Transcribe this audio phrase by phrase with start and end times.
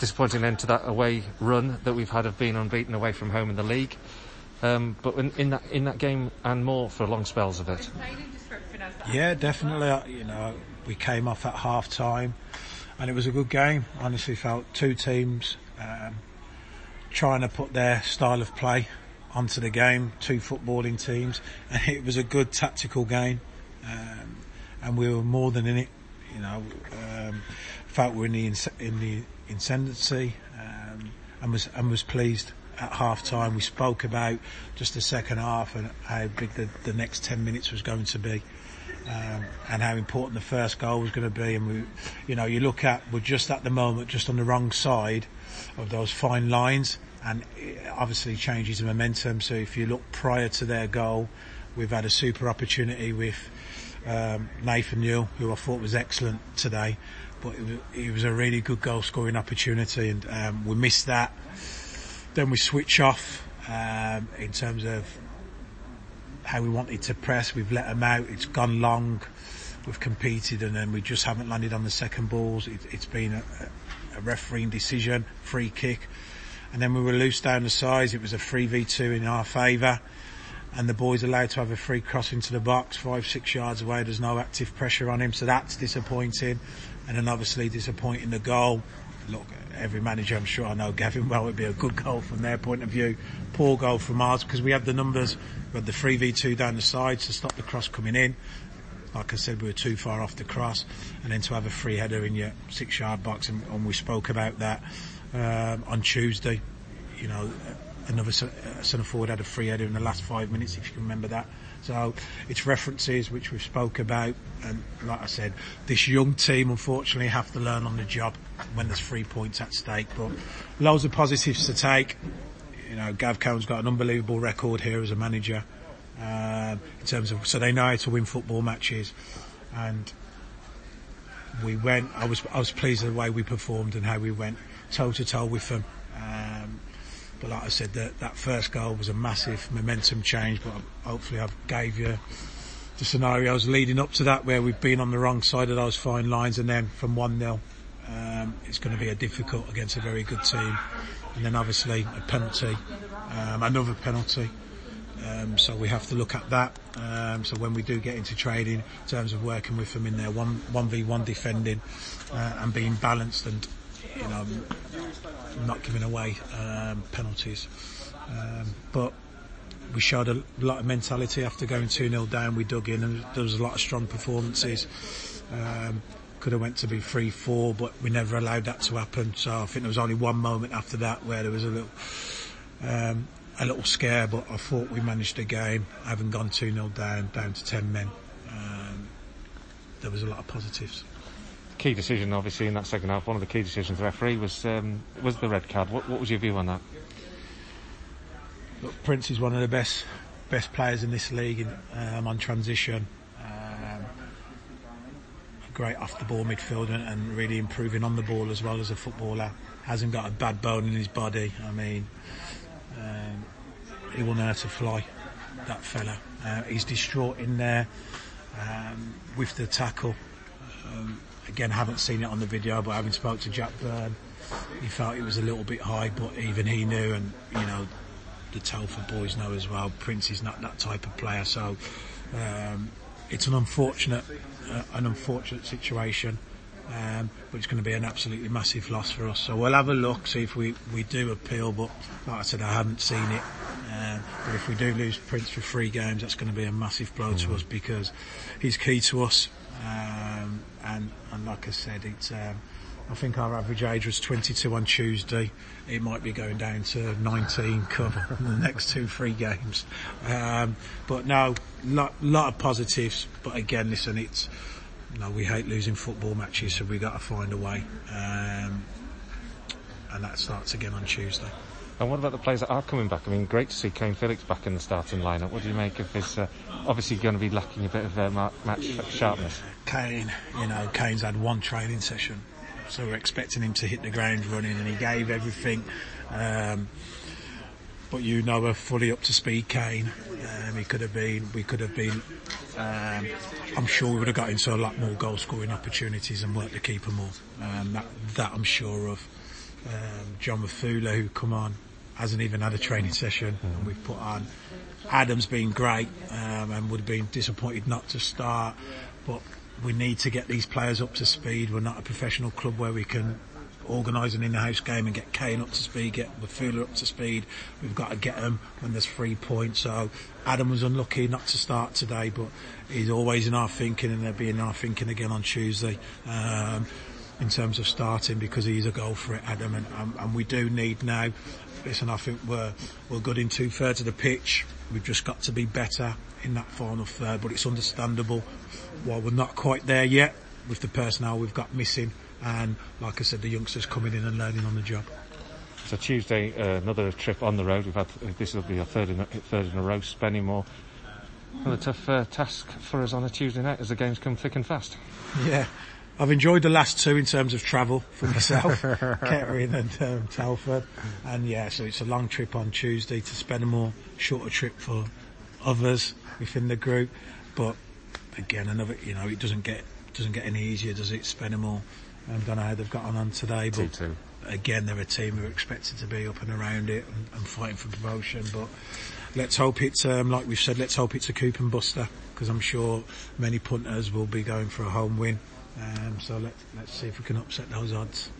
[0.00, 3.50] disappointing end to that away run that we've had of being unbeaten away from home
[3.50, 3.96] in the league.
[4.62, 7.90] Um, but in, in, that in that game and more for long spells of it.
[9.12, 10.12] Yeah, definitely.
[10.12, 10.54] You know,
[10.86, 12.34] we came off at half time,
[12.98, 13.84] and it was a good game.
[13.98, 16.16] Honestly, felt two teams um,
[17.10, 18.88] trying to put their style of play
[19.34, 20.12] onto the game.
[20.20, 21.40] Two footballing teams,
[21.70, 23.40] and it was a good tactical game,
[23.84, 24.36] um,
[24.80, 25.88] and we were more than in it.
[26.34, 26.62] You know,
[26.92, 27.42] um,
[27.86, 29.22] felt we were in the in the
[29.54, 33.54] ascendancy, um, and was and was pleased at half time.
[33.54, 34.38] We spoke about
[34.74, 38.18] just the second half and how big the, the next 10 minutes was going to
[38.18, 38.42] be.
[39.06, 41.56] Um, and how important the first goal was going to be.
[41.56, 41.82] And we,
[42.28, 45.26] you know, you look at, we're just at the moment, just on the wrong side
[45.76, 49.40] of those fine lines and it obviously changes the momentum.
[49.40, 51.28] So if you look prior to their goal,
[51.76, 53.50] we've had a super opportunity with
[54.06, 56.96] um, Nathan Newell, who I thought was excellent today,
[57.40, 61.06] but it was, it was a really good goal scoring opportunity and um, we missed
[61.06, 61.32] that
[62.34, 65.06] then we switch off um, in terms of
[66.44, 67.54] how we wanted to press.
[67.54, 68.26] We've let them out.
[68.28, 69.20] It's gone long.
[69.86, 72.68] We've competed and then we just haven't landed on the second balls.
[72.68, 73.42] It, has been a,
[74.16, 76.08] a refereeing decision, free kick.
[76.72, 78.14] And then we were loose down the sides.
[78.14, 80.00] It was a 3v2 in our favour.
[80.74, 83.82] And the boys allowed to have a free cross into the box, five, six yards
[83.82, 84.02] away.
[84.02, 85.32] There's no active pressure on him.
[85.32, 86.60] So that's disappointing.
[87.08, 88.82] And then obviously disappointing the goal.
[89.28, 92.38] Look, every manager, I'm sure I know Gavin well, would be a good goal from
[92.38, 93.16] their point of view.
[93.52, 95.36] Poor goal from ours because we had the numbers.
[95.72, 98.34] We had the 3v2 down the sides to stop the cross coming in.
[99.14, 100.86] Like I said, we were too far off the cross.
[101.22, 103.92] And then to have a free header in your six yard box, and, and we
[103.92, 104.82] spoke about that
[105.34, 106.60] um, on Tuesday.
[107.18, 107.50] You know,
[108.08, 111.02] another centre forward had a free header in the last five minutes, if you can
[111.02, 111.46] remember that.
[111.82, 112.14] So
[112.48, 115.52] it's references which we've spoke about, and like I said,
[115.86, 118.34] this young team unfortunately have to learn on the job
[118.74, 120.06] when there's three points at stake.
[120.16, 120.30] But
[120.78, 122.16] loads of positives to take.
[122.88, 125.64] You know, Gav Cowan's got an unbelievable record here as a manager
[126.20, 129.12] um, in terms of so they know how to win football matches,
[129.74, 130.12] and
[131.64, 132.10] we went.
[132.14, 134.58] I was I was pleased with the way we performed and how we went
[134.90, 135.84] toe to toe with them.
[136.14, 136.51] Um,
[137.42, 140.60] but like I said, that, that first goal was a massive momentum change.
[140.62, 142.16] But hopefully, I've gave you
[142.98, 145.96] the scenarios leading up to that where we've been on the wrong side of those
[145.96, 147.60] fine lines, and then from one 0
[148.06, 150.78] um, it's going to be a difficult against a very good team.
[151.34, 152.76] And then obviously a penalty,
[153.30, 154.48] um, another penalty.
[155.26, 156.78] Um, so we have to look at that.
[156.96, 160.16] Um, so when we do get into trading, in terms of working with them in
[160.16, 161.80] their one one v one defending
[162.32, 163.66] uh, and being balanced and
[164.16, 164.46] you know
[165.66, 167.68] not giving away um, penalties.
[168.28, 169.12] Um, but
[169.94, 172.54] we showed a lot of mentality after going 2 0 down.
[172.54, 174.86] We dug in and there was a lot of strong performances.
[175.52, 176.02] Um,
[176.40, 179.34] could have went to be 3 4, but we never allowed that to happen.
[179.36, 181.90] So I think there was only one moment after that where there was a little.
[182.82, 183.28] Um,
[183.60, 185.86] a little scare, but I thought we managed the game.
[186.04, 188.08] Having gone 2 0 down, down to 10 men,
[188.50, 189.06] um,
[190.00, 191.04] there was a lot of positives
[191.78, 193.26] key decision, obviously, in that second half.
[193.26, 195.90] One of the key decisions the referee was um, was the red card.
[195.90, 196.80] What, what, was your view on that?
[198.82, 200.04] Look, Prince is one of the best
[200.50, 203.06] best players in this league um, on transition.
[203.42, 204.04] Um,
[205.74, 208.96] great off the ball midfielder and really improving on the ball as well as a
[208.96, 209.50] footballer.
[209.84, 211.52] Hasn't got a bad bone in his body.
[211.64, 212.06] I mean,
[212.98, 213.44] um,
[214.14, 215.04] he will know how to fly.
[215.66, 216.18] That fella.
[216.44, 217.86] Uh, he's distraught in there
[218.60, 220.14] um, with the tackle.
[220.86, 224.16] Um, again, haven't seen it on the video, but having spoke to Jack Byrne,
[224.80, 227.86] he felt it was a little bit high, but even he knew, and you know,
[228.52, 229.92] the Telford boys know as well.
[229.98, 231.76] Prince is not that type of player, so
[232.34, 232.90] um,
[233.30, 234.24] it's an unfortunate,
[234.70, 236.38] uh, an unfortunate situation.
[236.92, 239.40] Um, but it's going to be an absolutely massive loss for us.
[239.40, 241.72] So we'll have a look, see if we, we do appeal.
[241.72, 241.90] But
[242.26, 243.42] like I said, I haven't seen it.
[243.92, 246.72] Um, but if we do lose Prince for three games, that's going to be a
[246.72, 247.40] massive blow mm.
[247.40, 248.12] to us because
[248.60, 249.48] he's key to us.
[249.84, 252.60] Um, and, and like I said, it's, um,
[253.10, 255.50] I think our average age was 22 on Tuesday.
[255.88, 259.84] It might be going down to 19 come the next two, three games.
[260.26, 261.54] Um, but no,
[261.84, 263.26] lot, lot of positives.
[263.42, 264.48] But again, listen, it's,
[265.12, 267.84] you know, we hate losing football matches, so we've got to find a way.
[268.10, 268.84] Um,
[270.12, 271.50] and that starts again on Tuesday.
[272.00, 273.22] And what about the players that are coming back?
[273.26, 275.50] I mean, great to see Kane Phillips back in the starting lineup.
[275.50, 276.38] What do you make of his?
[276.38, 276.46] Uh,
[276.86, 279.60] obviously, going to be lacking a bit of uh, match sharpness.
[279.86, 282.42] Kane, you know, Kane's had one training session,
[282.88, 285.84] so we're expecting him to hit the ground running, and he gave everything.
[286.30, 286.88] Um,
[288.10, 290.12] but you know, we're fully up to speed, Kane.
[290.66, 292.22] Um, he could have been, we could have been.
[292.76, 293.26] Um,
[293.76, 296.72] I'm sure we would have got into a lot more goal scoring opportunities and worked
[296.72, 297.30] the keeper more.
[297.62, 298.04] Um, that,
[298.34, 299.26] that I'm sure of.
[299.86, 301.74] Um, John Mafula who come on
[302.14, 304.46] hasn't even had a training session, and we've put on.
[305.10, 308.76] Adam's been great, um, and would have been disappointed not to start,
[309.26, 309.40] but
[309.82, 311.70] we need to get these players up to speed.
[311.70, 313.40] We're not a professional club where we can
[313.88, 317.44] organise an in-house game and get Kane up to speed, get Mafula up to speed.
[317.82, 319.80] We've got to get them when there's three points.
[319.80, 320.10] So
[320.46, 322.46] Adam was unlucky not to start today, but
[322.88, 325.98] he's always in our thinking, and they'll be in our thinking again on Tuesday.
[326.26, 326.86] Um,
[327.42, 330.44] in terms of starting because he's a goal for it, Adam, and, and, and we
[330.44, 331.28] do need now.
[331.84, 332.72] Listen, I think we're
[333.10, 334.64] we're good in two thirds of the pitch.
[334.92, 338.44] We've just got to be better in that final third, but it's understandable
[339.04, 340.36] why we're not quite there yet
[340.68, 342.12] with the personnel we've got missing.
[342.44, 345.04] And like I said, the youngsters coming in and learning on the job.
[345.86, 347.86] So Tuesday, uh, another trip on the road.
[347.86, 348.06] We've had
[348.38, 349.98] this will be our third in a, third in a row.
[349.98, 350.64] Spennymoor.
[351.60, 354.54] Another tough uh, task for us on a Tuesday night as the games come thick
[354.54, 354.96] and fast.
[355.44, 355.66] Yeah,
[356.18, 360.84] I've enjoyed the last two in terms of travel for myself, Kettering and um, Telford.
[361.24, 365.06] And yeah, so it's a long trip on Tuesday to Spennymoor, shorter trip for
[365.64, 367.08] others within the group.
[367.54, 367.76] But
[368.38, 369.82] again, another, you know, it doesn't get
[370.14, 371.22] doesn't get any easier, does it?
[371.22, 371.80] Spennymoor.
[372.28, 374.14] I don't know how they've got on, on today, but 2-2.
[374.46, 377.46] again, they're a team who are expected to be up and around it and, and
[377.46, 378.44] fighting for promotion.
[378.52, 378.68] But
[379.34, 382.60] let's hope it's, um, like we've said, let's hope it's a coupon buster because I'm
[382.60, 383.02] sure
[383.38, 385.40] many punters will be going for a home win.
[385.80, 388.30] Um, so let, let's see if we can upset those odds.